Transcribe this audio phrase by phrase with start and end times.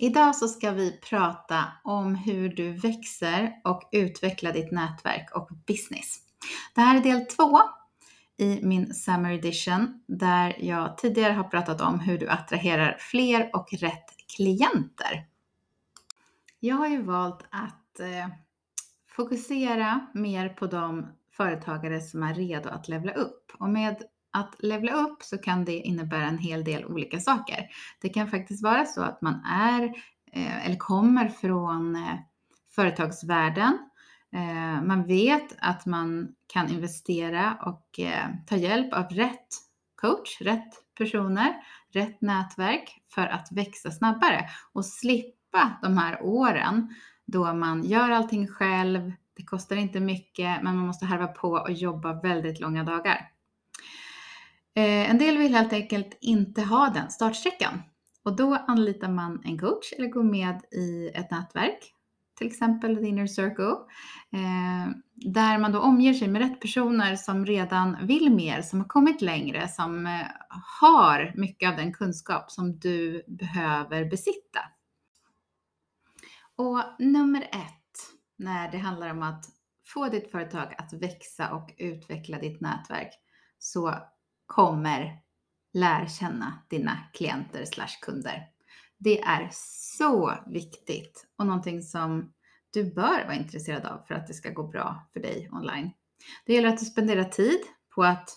[0.00, 6.18] Idag så ska vi prata om hur du växer och utvecklar ditt nätverk och business.
[6.74, 7.60] Det här är del två
[8.36, 13.68] i min Summer Edition där jag tidigare har pratat om hur du attraherar fler och
[13.72, 15.26] rätt klienter.
[16.60, 18.28] Jag har ju valt att eh,
[19.08, 23.52] fokusera mer på de företagare som är redo att levla upp.
[23.58, 27.66] Och med att levla upp så kan det innebära en hel del olika saker.
[28.00, 29.82] Det kan faktiskt vara så att man är
[30.32, 32.14] eh, eller kommer från eh,
[32.74, 33.78] företagsvärlden.
[34.32, 38.00] Eh, man vet att man kan investera och
[38.46, 39.48] ta hjälp av rätt
[40.00, 41.54] coach, rätt personer,
[41.92, 46.94] rätt nätverk för att växa snabbare och slippa de här åren
[47.26, 49.12] då man gör allting själv.
[49.36, 53.30] Det kostar inte mycket, men man måste harva på och jobba väldigt långa dagar.
[54.78, 57.82] Eh, en del vill helt enkelt inte ha den startsträckan
[58.24, 61.94] och då anlitar man en coach eller går med i ett nätverk,
[62.38, 63.76] till exempel The Inner Circle,
[64.32, 68.88] eh, där man då omger sig med rätt personer som redan vill mer, som har
[68.88, 70.26] kommit längre, som eh,
[70.80, 74.60] har mycket av den kunskap som du behöver besitta.
[76.56, 79.44] Och nummer ett när det handlar om att
[79.86, 83.10] få ditt företag att växa och utveckla ditt nätverk
[83.58, 83.94] så
[84.48, 85.20] kommer
[85.72, 88.48] lär känna dina klienter slash kunder.
[88.98, 92.32] Det är så viktigt och någonting som
[92.72, 95.90] du bör vara intresserad av för att det ska gå bra för dig online.
[96.46, 97.60] Det gäller att du spenderar tid
[97.94, 98.30] på att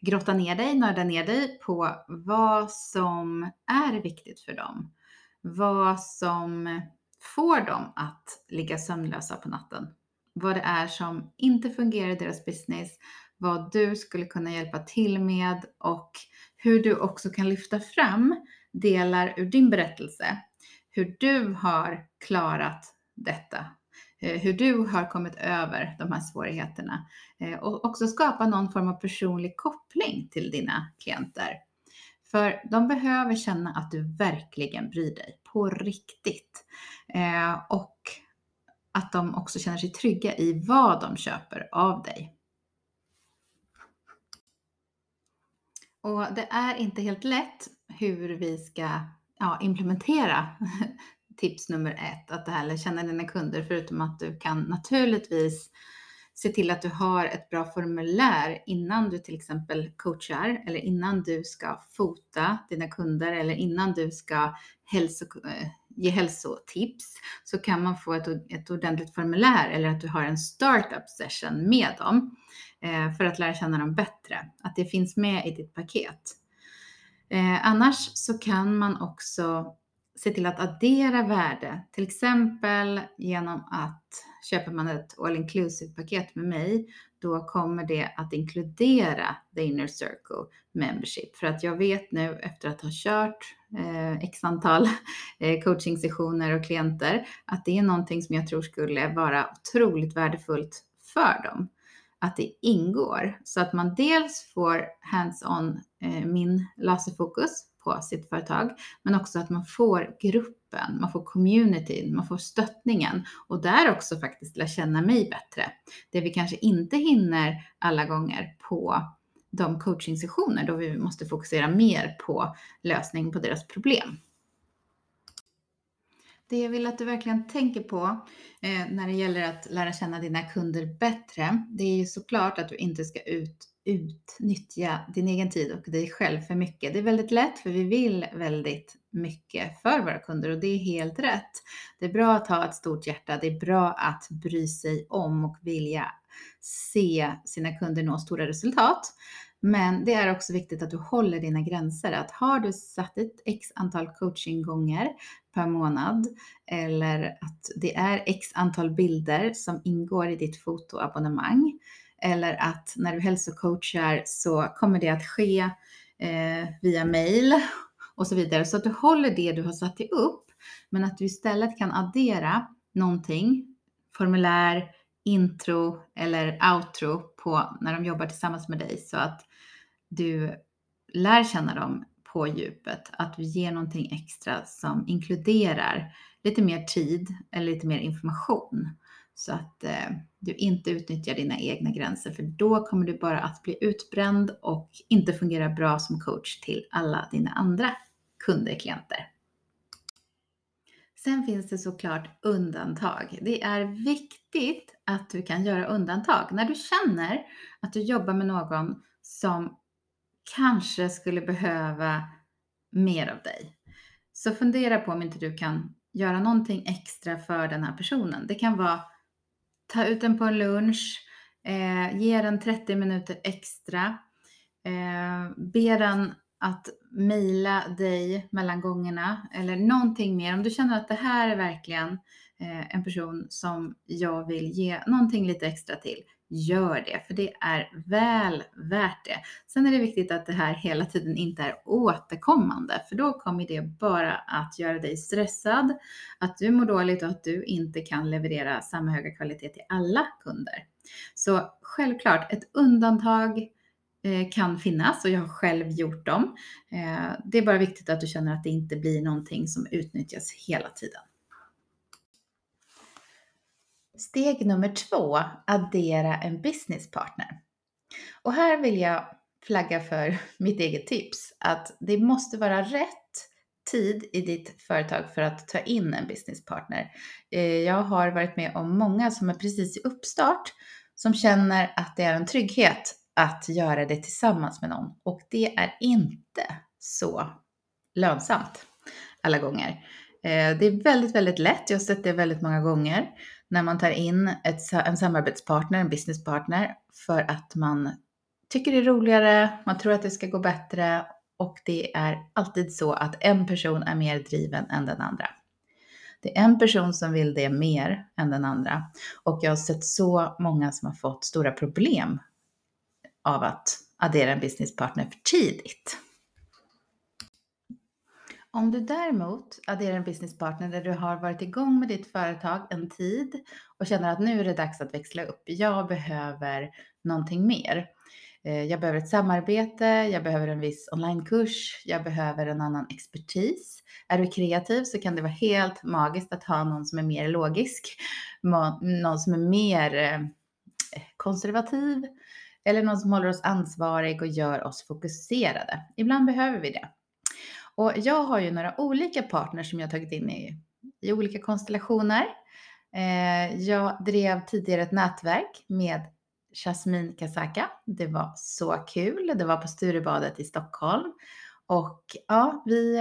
[0.00, 4.94] grotta ner dig, nörda ner dig på vad som är viktigt för dem.
[5.40, 6.80] Vad som
[7.20, 9.86] får dem att ligga sömnlösa på natten.
[10.32, 12.98] Vad det är som inte fungerar i deras business,
[13.38, 16.10] vad du skulle kunna hjälpa till med och
[16.56, 20.38] hur du också kan lyfta fram delar ur din berättelse.
[20.90, 23.66] Hur du har klarat detta.
[24.20, 27.06] Eh, hur du har kommit över de här svårigheterna
[27.40, 31.56] eh, och också skapa någon form av personlig koppling till dina klienter.
[32.30, 36.64] För de behöver känna att du verkligen bryr dig på riktigt.
[37.14, 37.96] Eh, och
[38.92, 42.37] att de också känner sig trygga i vad de köper av dig.
[46.02, 48.88] Och det är inte helt lätt hur vi ska
[49.38, 50.48] ja, implementera
[51.36, 55.70] tips nummer ett, att det här lär känna dina kunder, förutom att du kan naturligtvis
[56.34, 61.22] se till att du har ett bra formulär innan du till exempel coachar eller innan
[61.22, 64.54] du ska fota dina kunder eller innan du ska
[64.84, 67.14] hälso, eh, ge hälsotips
[67.44, 71.68] så kan man få ett, ett ordentligt formulär eller att du har en startup session
[71.68, 72.36] med dem.
[72.80, 74.50] Eh, för att lära känna dem bättre.
[74.62, 76.22] Att det finns med i ditt paket.
[77.30, 79.74] Eh, annars så kan man också
[80.16, 84.04] se till att addera värde, till exempel genom att
[84.50, 86.86] köper man ett all inclusive paket med mig,
[87.18, 91.36] då kommer det att inkludera the inner circle membership.
[91.36, 93.38] För att jag vet nu efter att ha kört
[93.78, 94.88] eh, x antal
[95.38, 100.84] eh, coachingsessioner och klienter att det är någonting som jag tror skulle vara otroligt värdefullt
[101.14, 101.68] för dem
[102.20, 108.70] att det ingår så att man dels får hands-on eh, min laserfokus på sitt företag,
[109.02, 114.20] men också att man får gruppen, man får communityn, man får stöttningen och där också
[114.20, 115.72] faktiskt lär känna mig bättre.
[116.10, 119.02] Det vi kanske inte hinner alla gånger på
[119.50, 124.18] de coachingsessioner då vi måste fokusera mer på lösning på deras problem.
[126.50, 128.26] Det jag vill att du verkligen tänker på
[128.62, 132.68] eh, när det gäller att lära känna dina kunder bättre, det är ju såklart att
[132.68, 136.92] du inte ska ut, utnyttja din egen tid och dig själv för mycket.
[136.92, 140.78] Det är väldigt lätt för vi vill väldigt mycket för våra kunder och det är
[140.78, 141.50] helt rätt.
[141.98, 143.38] Det är bra att ha ett stort hjärta.
[143.40, 146.06] Det är bra att bry sig om och vilja
[146.60, 149.12] se sina kunder nå stora resultat.
[149.60, 152.12] Men det är också viktigt att du håller dina gränser.
[152.12, 155.08] Att har du satt ett x antal coachinggånger
[155.54, 156.26] per månad
[156.66, 161.78] eller att det är x antal bilder som ingår i ditt fotoabonnemang
[162.22, 165.58] eller att när du hälsocoachar så kommer det att ske
[166.18, 167.54] eh, via mail
[168.14, 168.64] och så vidare.
[168.64, 170.44] Så att du håller det du har satt upp,
[170.90, 173.76] men att du istället kan addera någonting,
[174.16, 174.90] formulär,
[175.28, 179.40] intro eller outro på när de jobbar tillsammans med dig så att
[180.08, 180.54] du
[181.14, 183.02] lär känna dem på djupet.
[183.12, 186.12] Att du ger någonting extra som inkluderar
[186.44, 188.96] lite mer tid eller lite mer information.
[189.34, 193.62] Så att eh, du inte utnyttjar dina egna gränser för då kommer du bara att
[193.62, 197.90] bli utbränd och inte fungera bra som coach till alla dina andra
[198.44, 199.18] kunder, klienter.
[201.24, 203.38] Sen finns det såklart undantag.
[203.42, 206.52] Det är viktigt att du kan göra undantag.
[206.52, 207.46] När du känner
[207.80, 209.76] att du jobbar med någon som
[210.56, 212.22] kanske skulle behöva
[212.90, 213.76] mer av dig.
[214.32, 218.46] Så fundera på om inte du kan göra någonting extra för den här personen.
[218.46, 219.00] Det kan vara
[219.86, 221.26] ta ut den på en lunch,
[221.64, 224.18] eh, ge den 30 minuter extra,
[224.84, 230.54] eh, be den att mejla dig mellan gångerna eller någonting mer.
[230.54, 232.08] Om du känner att det här är verkligen
[232.60, 237.52] eh, en person som jag vill ge någonting lite extra till, gör det, för det
[237.60, 239.36] är väl värt det.
[239.66, 243.66] Sen är det viktigt att det här hela tiden inte är återkommande, för då kommer
[243.66, 245.98] det bara att göra dig stressad,
[246.38, 250.26] att du mår dåligt och att du inte kan leverera samma höga kvalitet till alla
[250.44, 250.84] kunder.
[251.34, 253.68] Så självklart, ett undantag
[254.22, 256.56] Eh, kan finnas och jag har själv gjort dem.
[256.92, 260.52] Eh, det är bara viktigt att du känner att det inte blir någonting som utnyttjas
[260.68, 261.20] hela tiden.
[264.18, 267.60] Steg nummer två, addera en businesspartner.
[268.42, 269.36] Och här vill jag
[269.66, 273.08] flagga för mitt eget tips, att det måste vara rätt
[273.90, 277.02] tid i ditt företag för att ta in en businesspartner.
[277.02, 277.12] partner.
[277.50, 280.72] Eh, jag har varit med om många som är precis i uppstart
[281.14, 285.76] som känner att det är en trygghet att göra det tillsammans med någon och det
[285.76, 286.62] är inte
[286.98, 287.46] så
[288.14, 288.86] lönsamt
[289.42, 289.88] alla gånger.
[290.42, 291.90] Eh, det är väldigt, väldigt lätt.
[291.90, 293.30] Jag har sett det väldigt många gånger
[293.70, 296.94] när man tar in ett, en samarbetspartner, en businesspartner,
[297.26, 298.10] för att man
[298.68, 301.26] tycker det är roligare, man tror att det ska gå bättre
[301.58, 305.48] och det är alltid så att en person är mer driven än den andra.
[306.42, 309.04] Det är en person som vill det mer än den andra
[309.44, 312.38] och jag har sett så många som har fått stora problem
[313.48, 316.18] av att addera en businesspartner för tidigt.
[318.70, 323.10] Om du däremot adderar en businesspartner där du har varit igång med ditt företag en
[323.10, 323.54] tid
[323.98, 325.62] och känner att nu är det dags att växla upp.
[325.64, 326.90] Jag behöver
[327.24, 328.06] någonting mer.
[328.64, 334.02] Eh, jag behöver ett samarbete, jag behöver en viss onlinekurs, jag behöver en annan expertis.
[334.28, 337.48] Är du kreativ så kan det vara helt magiskt att ha någon som är mer
[337.48, 338.16] logisk,
[338.62, 340.40] någon som är mer eh,
[341.36, 342.22] konservativ
[342.84, 346.00] eller någon som håller oss ansvarig och gör oss fokuserade.
[346.16, 347.08] Ibland behöver vi det.
[347.94, 350.82] Och jag har ju några olika partners som jag tagit in i,
[351.20, 352.44] i olika konstellationer.
[353.16, 356.20] Eh, jag drev tidigare ett nätverk med
[356.72, 357.90] Jasmine Kasaka.
[358.06, 359.52] Det var så kul.
[359.54, 361.32] Det var på Sturebadet i Stockholm.
[361.86, 363.18] Och ja, vi,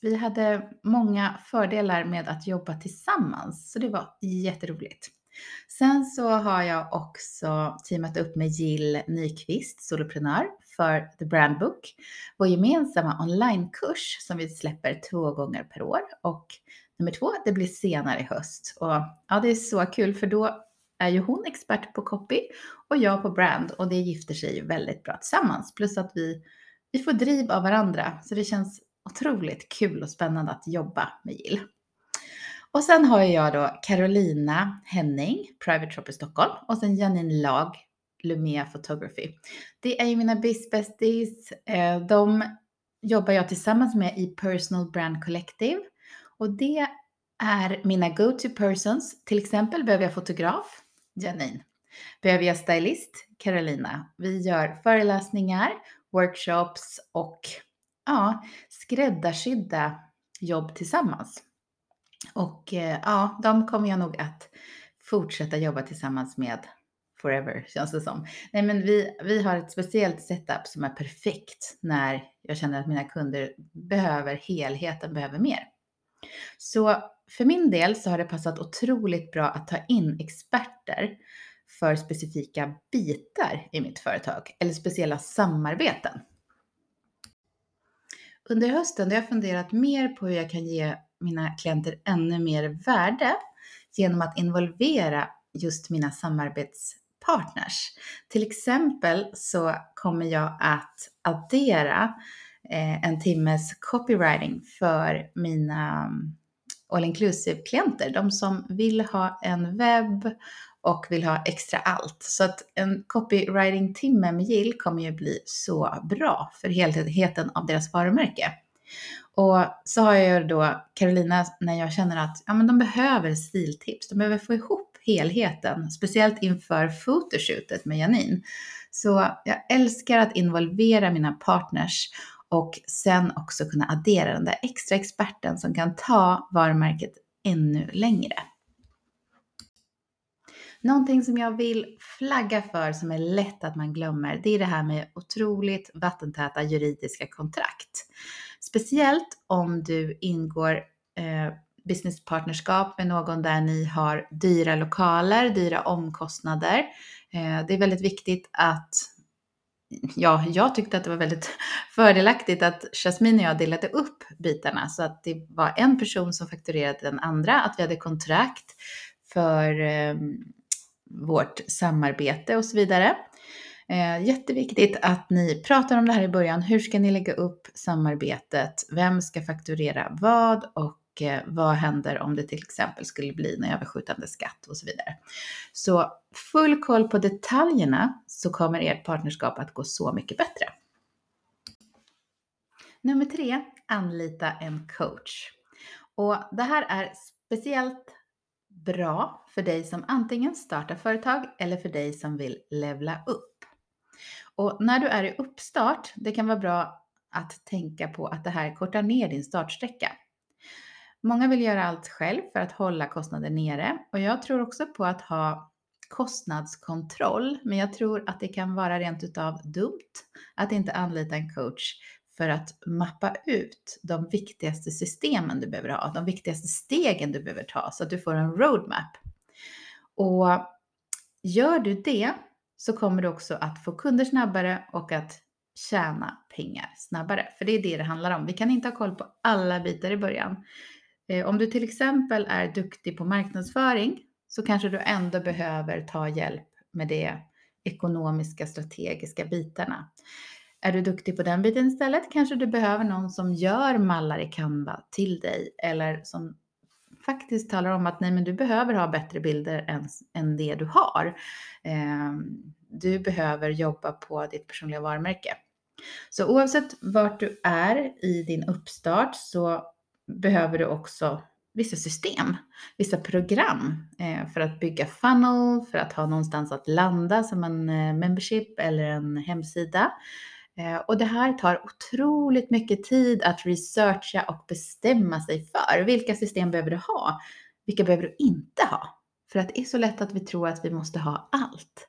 [0.00, 5.08] vi hade många fördelar med att jobba tillsammans, så det var jätteroligt.
[5.68, 10.46] Sen så har jag också teamat upp med Jill Nyqvist, soloprenör,
[10.76, 11.94] för The Brand Book,
[12.38, 16.00] vår gemensamma onlinekurs som vi släpper två gånger per år.
[16.22, 16.46] Och
[16.98, 18.76] nummer två, det blir senare i höst.
[18.80, 18.92] Och
[19.28, 20.64] ja, det är så kul för då
[20.98, 22.40] är ju hon expert på copy
[22.88, 25.74] och jag på brand och det gifter sig ju väldigt bra tillsammans.
[25.74, 26.42] Plus att vi,
[26.92, 28.80] vi får driv av varandra så det känns
[29.10, 31.60] otroligt kul och spännande att jobba med Jill.
[32.72, 37.76] Och sen har jag då Carolina Henning, Private Shop i Stockholm och sen Janine Lag,
[38.22, 39.34] Lumea Photography.
[39.80, 40.36] Det är ju mina
[40.70, 42.44] bästis, eh, de
[43.02, 45.80] jobbar jag tillsammans med i Personal Brand Collective
[46.38, 46.86] och det
[47.42, 49.24] är mina go-to persons.
[49.24, 50.82] Till exempel behöver jag fotograf,
[51.14, 51.64] Janine.
[52.22, 54.12] Behöver jag stylist, Carolina.
[54.16, 55.72] Vi gör föreläsningar,
[56.12, 57.40] workshops och
[58.06, 60.00] ja, skräddarsydda
[60.40, 61.42] jobb tillsammans.
[62.34, 64.48] Och eh, ja, de kommer jag nog att
[65.00, 66.58] fortsätta jobba tillsammans med
[67.22, 68.26] forever känns det som.
[68.52, 72.86] Nej, men vi, vi har ett speciellt setup som är perfekt när jag känner att
[72.86, 75.68] mina kunder behöver helheten, behöver mer.
[76.58, 81.16] Så för min del så har det passat otroligt bra att ta in experter
[81.78, 86.20] för specifika bitar i mitt företag eller speciella samarbeten.
[88.50, 92.68] Under hösten har jag funderat mer på hur jag kan ge mina klienter ännu mer
[92.68, 93.34] värde
[93.96, 97.88] genom att involvera just mina samarbetspartners.
[98.28, 102.14] Till exempel så kommer jag att addera
[102.70, 106.36] eh, en timmes copywriting för mina mm,
[106.88, 108.10] all inclusive-klienter.
[108.10, 110.30] De som vill ha en webb
[110.80, 112.16] och vill ha extra allt.
[112.22, 117.92] Så att en copywriting-timme med Jill kommer ju bli så bra för helheten av deras
[117.92, 118.52] varumärke.
[119.34, 123.34] Och så har jag ju då Carolina när jag känner att ja, men de behöver
[123.34, 124.08] stiltips.
[124.08, 128.42] De behöver få ihop helheten, speciellt inför fotoshootet med Janine.
[128.90, 132.08] Så jag älskar att involvera mina partners
[132.48, 137.12] och sen också kunna addera den där extra experten som kan ta varumärket
[137.44, 138.34] ännu längre.
[140.80, 144.64] Någonting som jag vill flagga för som är lätt att man glömmer, det är det
[144.64, 148.06] här med otroligt vattentäta juridiska kontrakt.
[148.64, 150.74] Speciellt om du ingår
[151.16, 151.52] eh,
[151.84, 156.78] businesspartnerskap med någon där ni har dyra lokaler, dyra omkostnader.
[157.32, 158.94] Eh, det är väldigt viktigt att
[160.16, 161.50] ja, jag tyckte att det var väldigt
[161.94, 166.48] fördelaktigt att Jasmine och jag delade upp bitarna så att det var en person som
[166.48, 168.74] fakturerade den andra, att vi hade kontrakt
[169.32, 170.16] för eh,
[171.10, 173.16] vårt samarbete och så vidare.
[173.92, 176.62] Eh, jätteviktigt att ni pratar om det här i början.
[176.62, 178.84] Hur ska ni lägga upp samarbetet?
[178.92, 180.64] Vem ska fakturera vad?
[180.74, 184.86] Och eh, vad händer om det till exempel skulle bli en överskjutande skatt och så
[184.86, 185.16] vidare.
[185.72, 186.12] Så
[186.52, 190.66] full koll på detaljerna så kommer ert partnerskap att gå så mycket bättre.
[193.00, 195.50] Nummer tre, anlita en coach.
[196.14, 197.12] Och det här är
[197.46, 198.14] speciellt
[198.68, 203.52] bra för dig som antingen startar företag eller för dig som vill levla upp.
[204.56, 208.50] Och när du är i uppstart, det kan vara bra att tänka på att det
[208.50, 210.12] här kortar ner din startsträcka.
[211.20, 215.04] Många vill göra allt själv för att hålla kostnader nere och jag tror också på
[215.04, 215.72] att ha
[216.08, 220.12] kostnadskontroll, men jag tror att det kan vara rent utav dumt
[220.54, 221.94] att inte anlita en coach
[222.36, 227.64] för att mappa ut de viktigaste systemen du behöver ha, de viktigaste stegen du behöver
[227.64, 229.16] ta så att du får en roadmap.
[230.14, 230.46] Och
[231.42, 232.32] gör du det
[232.84, 235.32] så kommer du också att få kunder snabbare och att
[235.90, 237.48] tjäna pengar snabbare.
[237.58, 238.46] För det är det det handlar om.
[238.46, 240.56] Vi kan inte ha koll på alla bitar i början.
[241.28, 246.28] Eh, om du till exempel är duktig på marknadsföring så kanske du ändå behöver ta
[246.28, 247.32] hjälp med de
[247.84, 250.10] ekonomiska strategiska bitarna.
[250.80, 254.46] Är du duktig på den biten istället kanske du behöver någon som gör mallar i
[254.46, 256.56] Canva till dig eller som
[257.24, 260.84] faktiskt talar om att nej, men du behöver ha bättre bilder än, än det du
[260.84, 261.34] har.
[261.82, 262.32] Eh,
[262.88, 265.56] du behöver jobba på ditt personliga varumärke.
[266.30, 269.82] Så oavsett vart du är i din uppstart så
[270.26, 271.42] behöver du också
[271.74, 272.56] vissa system,
[272.96, 277.88] vissa program eh, för att bygga funnel, för att ha någonstans att landa som en
[277.88, 280.12] eh, membership eller en hemsida.
[280.76, 286.02] Eh, och det här tar otroligt mycket tid att researcha och bestämma sig för.
[286.02, 287.40] Vilka system behöver du ha?
[287.86, 289.18] Vilka behöver du inte ha?
[289.52, 292.08] För att det är så lätt att vi tror att vi måste ha allt.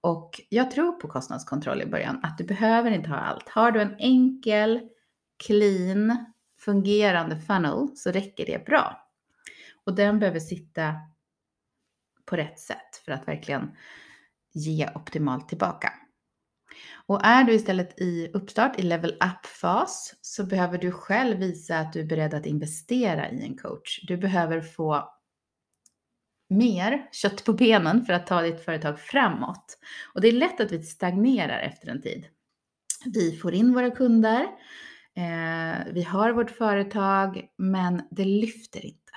[0.00, 3.48] Och jag tror på kostnadskontroll i början, att du behöver inte ha allt.
[3.48, 4.80] Har du en enkel,
[5.46, 6.26] clean,
[6.58, 9.08] fungerande funnel så räcker det bra.
[9.84, 10.94] Och den behöver sitta
[12.24, 13.76] på rätt sätt för att verkligen
[14.52, 15.92] ge optimalt tillbaka.
[17.06, 21.92] Och är du istället i uppstart, i level up-fas, så behöver du själv visa att
[21.92, 24.00] du är beredd att investera i en coach.
[24.08, 25.12] Du behöver få
[26.48, 29.78] mer kött på benen för att ta ditt företag framåt.
[30.14, 32.26] Och det är lätt att vi stagnerar efter en tid.
[33.14, 34.42] Vi får in våra kunder,
[35.16, 39.12] eh, vi har vårt företag, men det lyfter inte.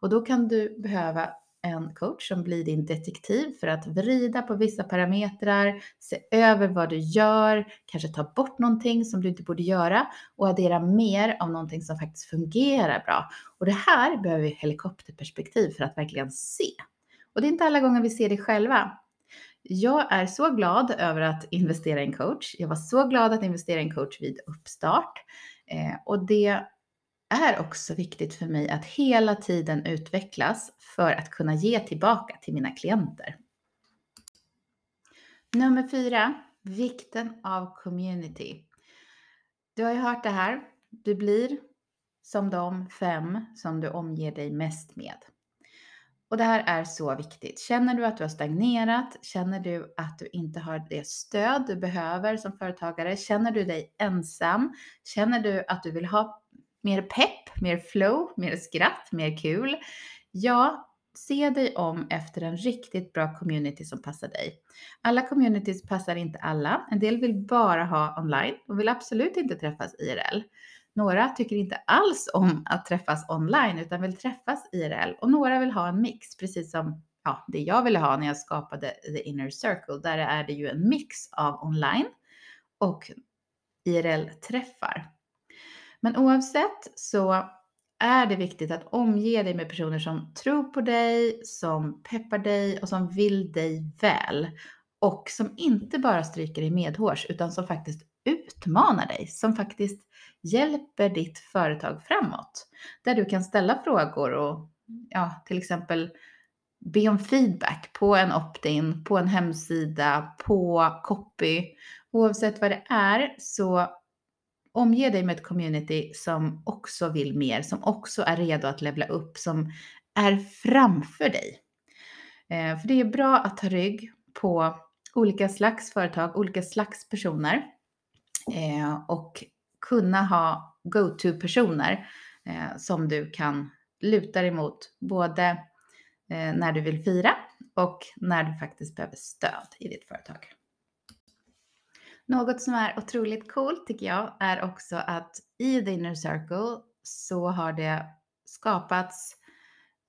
[0.00, 1.30] Och då kan du behöva
[1.62, 6.88] en coach som blir din detektiv för att vrida på vissa parametrar, se över vad
[6.88, 11.50] du gör, kanske ta bort någonting som du inte borde göra och addera mer av
[11.50, 13.28] någonting som faktiskt fungerar bra.
[13.58, 16.70] Och det här behöver vi helikopterperspektiv för att verkligen se.
[17.34, 18.98] Och det är inte alla gånger vi ser det själva.
[19.62, 22.56] Jag är så glad över att investera i en coach.
[22.58, 25.18] Jag var så glad att investera i en coach vid uppstart.
[25.66, 26.62] Eh, och det
[27.30, 32.54] är också viktigt för mig att hela tiden utvecklas för att kunna ge tillbaka till
[32.54, 33.36] mina klienter.
[35.56, 38.64] Nummer fyra, vikten av community.
[39.74, 40.60] Du har ju hört det här.
[40.90, 41.58] Du blir
[42.22, 45.18] som de fem som du omger dig mest med.
[46.30, 47.60] Och det här är så viktigt.
[47.60, 49.16] Känner du att du har stagnerat?
[49.22, 53.16] Känner du att du inte har det stöd du behöver som företagare?
[53.16, 54.74] Känner du dig ensam?
[55.04, 56.39] Känner du att du vill ha
[56.82, 59.76] mer pepp, mer flow, mer skratt, mer kul.
[60.30, 64.54] Ja, se dig om efter en riktigt bra community som passar dig.
[65.00, 66.86] Alla communities passar inte alla.
[66.90, 70.42] En del vill bara ha online och vill absolut inte träffas IRL.
[70.94, 75.70] Några tycker inte alls om att träffas online utan vill träffas IRL och några vill
[75.70, 79.50] ha en mix, precis som ja, det jag ville ha när jag skapade The Inner
[79.50, 79.98] Circle.
[80.02, 82.08] Där är det ju en mix av online
[82.78, 83.10] och
[83.84, 85.19] IRL-träffar.
[86.00, 87.50] Men oavsett så
[87.98, 92.78] är det viktigt att omge dig med personer som tror på dig, som peppar dig
[92.78, 94.50] och som vill dig väl.
[95.00, 100.06] Och som inte bara stryker dig medhårs utan som faktiskt utmanar dig, som faktiskt
[100.42, 102.66] hjälper ditt företag framåt.
[103.04, 104.70] Där du kan ställa frågor och
[105.08, 106.10] ja, till exempel
[106.80, 111.64] be om feedback på en opt-in, på en hemsida, på copy.
[112.10, 113.86] Oavsett vad det är så
[114.72, 119.06] omge dig med ett community som också vill mer, som också är redo att levla
[119.06, 119.72] upp, som
[120.14, 121.60] är framför dig.
[122.50, 124.78] Eh, för det är bra att ta rygg på
[125.14, 127.66] olika slags företag, olika slags personer
[128.54, 129.44] eh, och
[129.88, 132.08] kunna ha go-to-personer
[132.44, 135.64] eh, som du kan luta dig mot både
[136.54, 137.36] när du vill fira
[137.74, 140.59] och när du faktiskt behöver stöd i ditt företag.
[142.30, 147.48] Något som är otroligt coolt tycker jag är också att i The Inner Circle så
[147.48, 148.06] har det
[148.44, 149.36] skapats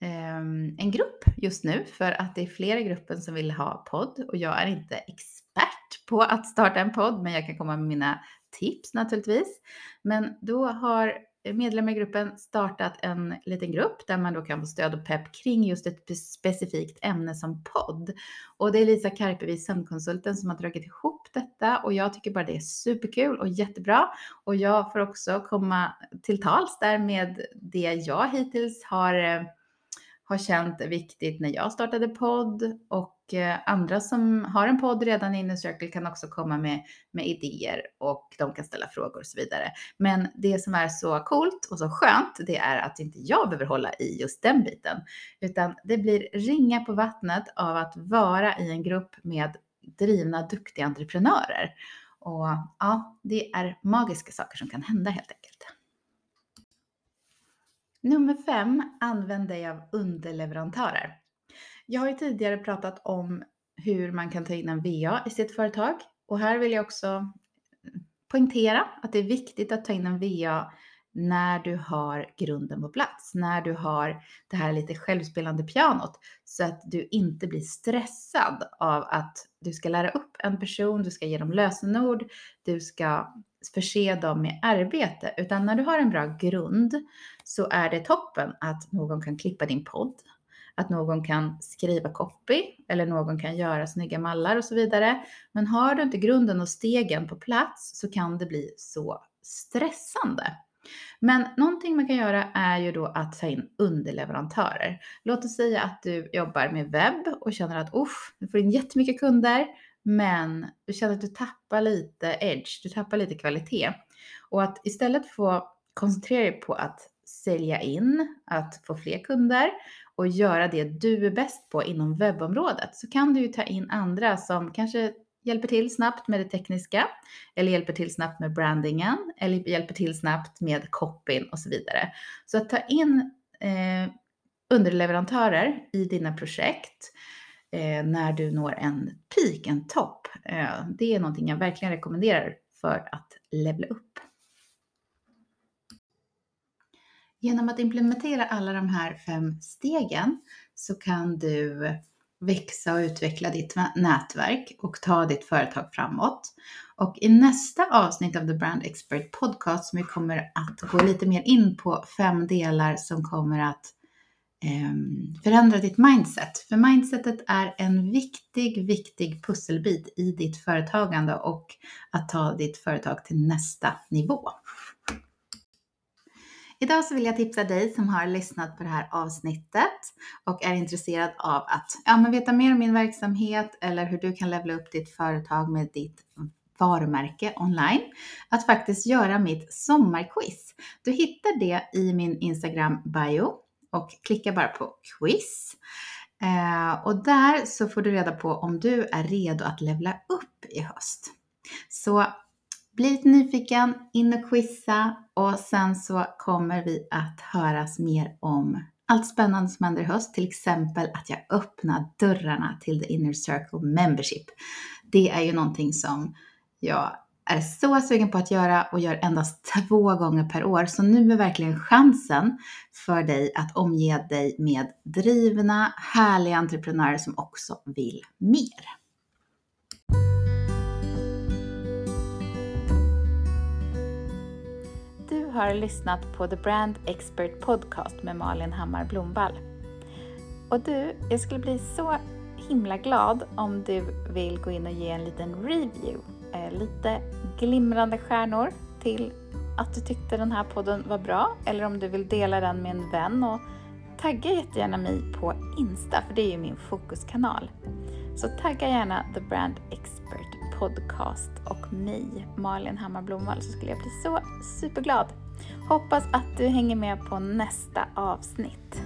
[0.01, 0.37] eh,
[0.77, 4.25] en grupp just nu för att det är fler i gruppen som vill ha podd
[4.27, 7.87] och jag är inte expert på att starta en podd men jag kan komma med
[7.87, 8.19] mina
[8.59, 9.61] tips naturligtvis.
[10.01, 14.65] Men då har medlemmar i gruppen startat en liten grupp där man då kan få
[14.65, 18.11] stöd och pepp kring just ett specifikt ämne som podd.
[18.57, 22.43] Och det är Lisa Karpevi, sömnkonsulten, som har dragit ihop detta och jag tycker bara
[22.43, 24.09] det är superkul och jättebra.
[24.43, 29.41] Och jag får också komma till tals där med det jag hittills har eh,
[30.31, 35.35] har känt viktigt när jag startade podd och Eh, andra som har en podd redan
[35.35, 39.25] i Inner Circle kan också komma med, med idéer och de kan ställa frågor och
[39.25, 39.71] så vidare.
[39.97, 43.65] Men det som är så coolt och så skönt, det är att inte jag behöver
[43.65, 44.97] hålla i just den biten,
[45.39, 49.57] utan det blir ringa på vattnet av att vara i en grupp med
[49.99, 51.73] drivna, duktiga entreprenörer.
[52.19, 52.47] Och
[52.79, 55.65] ja, det är magiska saker som kan hända helt enkelt.
[58.01, 61.20] Nummer fem, använd dig av underleverantörer.
[61.85, 63.43] Jag har ju tidigare pratat om
[63.75, 65.95] hur man kan ta in en VA i sitt företag
[66.27, 67.31] och här vill jag också mm,
[68.31, 70.71] poängtera att det är viktigt att ta in en VA
[71.13, 76.63] när du har grunden på plats, när du har det här lite självspelande pianot så
[76.63, 81.25] att du inte blir stressad av att du ska lära upp en person, du ska
[81.25, 82.23] ge dem lösenord,
[82.63, 83.33] du ska
[83.73, 86.93] förse dem med arbete, utan när du har en bra grund
[87.43, 90.15] så är det toppen att någon kan klippa din podd,
[90.75, 95.23] att någon kan skriva copy eller någon kan göra snygga mallar och så vidare.
[95.51, 100.43] Men har du inte grunden och stegen på plats så kan det bli så stressande.
[101.19, 104.99] Men någonting man kan göra är ju då att ta in underleverantörer.
[105.23, 108.71] Låt oss säga att du jobbar med webb och känner att usch, du får in
[108.71, 109.67] jättemycket kunder,
[110.03, 113.93] men du känner att du tappar lite edge, du tappar lite kvalitet.
[114.49, 116.99] Och att istället få koncentrera dig på att
[117.31, 119.71] sälja in, att få fler kunder
[120.15, 123.89] och göra det du är bäst på inom webbområdet så kan du ju ta in
[123.89, 125.13] andra som kanske
[125.43, 127.07] hjälper till snabbt med det tekniska
[127.55, 132.13] eller hjälper till snabbt med brandingen eller hjälper till snabbt med copyn och så vidare.
[132.45, 134.13] Så att ta in eh,
[134.73, 137.11] underleverantörer i dina projekt
[137.71, 140.27] eh, när du når en peak, en topp.
[140.45, 144.19] Eh, det är någonting jag verkligen rekommenderar för att levla upp.
[147.43, 150.41] Genom att implementera alla de här fem stegen
[150.75, 151.81] så kan du
[152.39, 156.53] växa och utveckla ditt nätverk och ta ditt företag framåt.
[156.95, 161.25] Och i nästa avsnitt av The Brand Expert Podcast som vi kommer att gå lite
[161.25, 163.85] mer in på fem delar som kommer att
[164.63, 164.93] eh,
[165.43, 166.57] förändra ditt mindset.
[166.57, 171.65] För mindsetet är en viktig, viktig pusselbit i ditt företagande och
[172.11, 174.49] att ta ditt företag till nästa nivå.
[176.83, 179.99] Idag så vill jag tipsa dig som har lyssnat på det här avsnittet
[180.43, 184.33] och är intresserad av att ja, men veta mer om min verksamhet eller hur du
[184.33, 186.21] kan levla upp ditt företag med ditt
[186.79, 188.01] varumärke online,
[188.49, 190.75] att faktiskt göra mitt sommarquiz.
[191.03, 193.53] Du hittar det i min Instagram bio
[193.91, 195.75] och klicka bara på quiz.
[196.41, 200.65] Eh, och där så får du reda på om du är redo att levla upp
[200.69, 201.27] i höst.
[201.89, 202.25] Så
[202.95, 208.83] bli lite nyfiken, in och quizza och sen så kommer vi att höras mer om
[209.11, 213.33] allt spännande som händer i höst, till exempel att jag öppnar dörrarna till The Inner
[213.33, 214.45] Circle Membership.
[215.11, 216.35] Det är ju någonting som
[216.79, 217.11] jag
[217.45, 220.85] är så sugen på att göra och gör endast två gånger per år.
[220.85, 222.57] Så nu är verkligen chansen
[223.05, 229.00] för dig att omge dig med drivna, härliga entreprenörer som också vill mer.
[235.51, 239.53] Har lyssnat på The Brand Expert Podcast med Malin Hammar Blomvall.
[240.69, 242.15] Och du, jag skulle bli så
[242.67, 246.19] himla glad om du vill gå in och ge en liten review
[246.53, 247.21] eh, lite
[247.59, 248.69] glimrande stjärnor
[249.01, 249.31] till
[249.77, 252.91] att du tyckte den här podden var bra eller om du vill dela den med
[252.91, 253.59] en vän och
[254.21, 257.71] tagga jättegärna mig på Insta för det är ju min fokuskanal.
[258.35, 263.99] Så tagga gärna The Brand Expert Podcast och mig, Malin Hammar Blomvall, så skulle jag
[263.99, 264.39] bli så
[264.79, 265.27] superglad.
[265.89, 269.01] Hoppas att du hänger med på nästa avsnitt.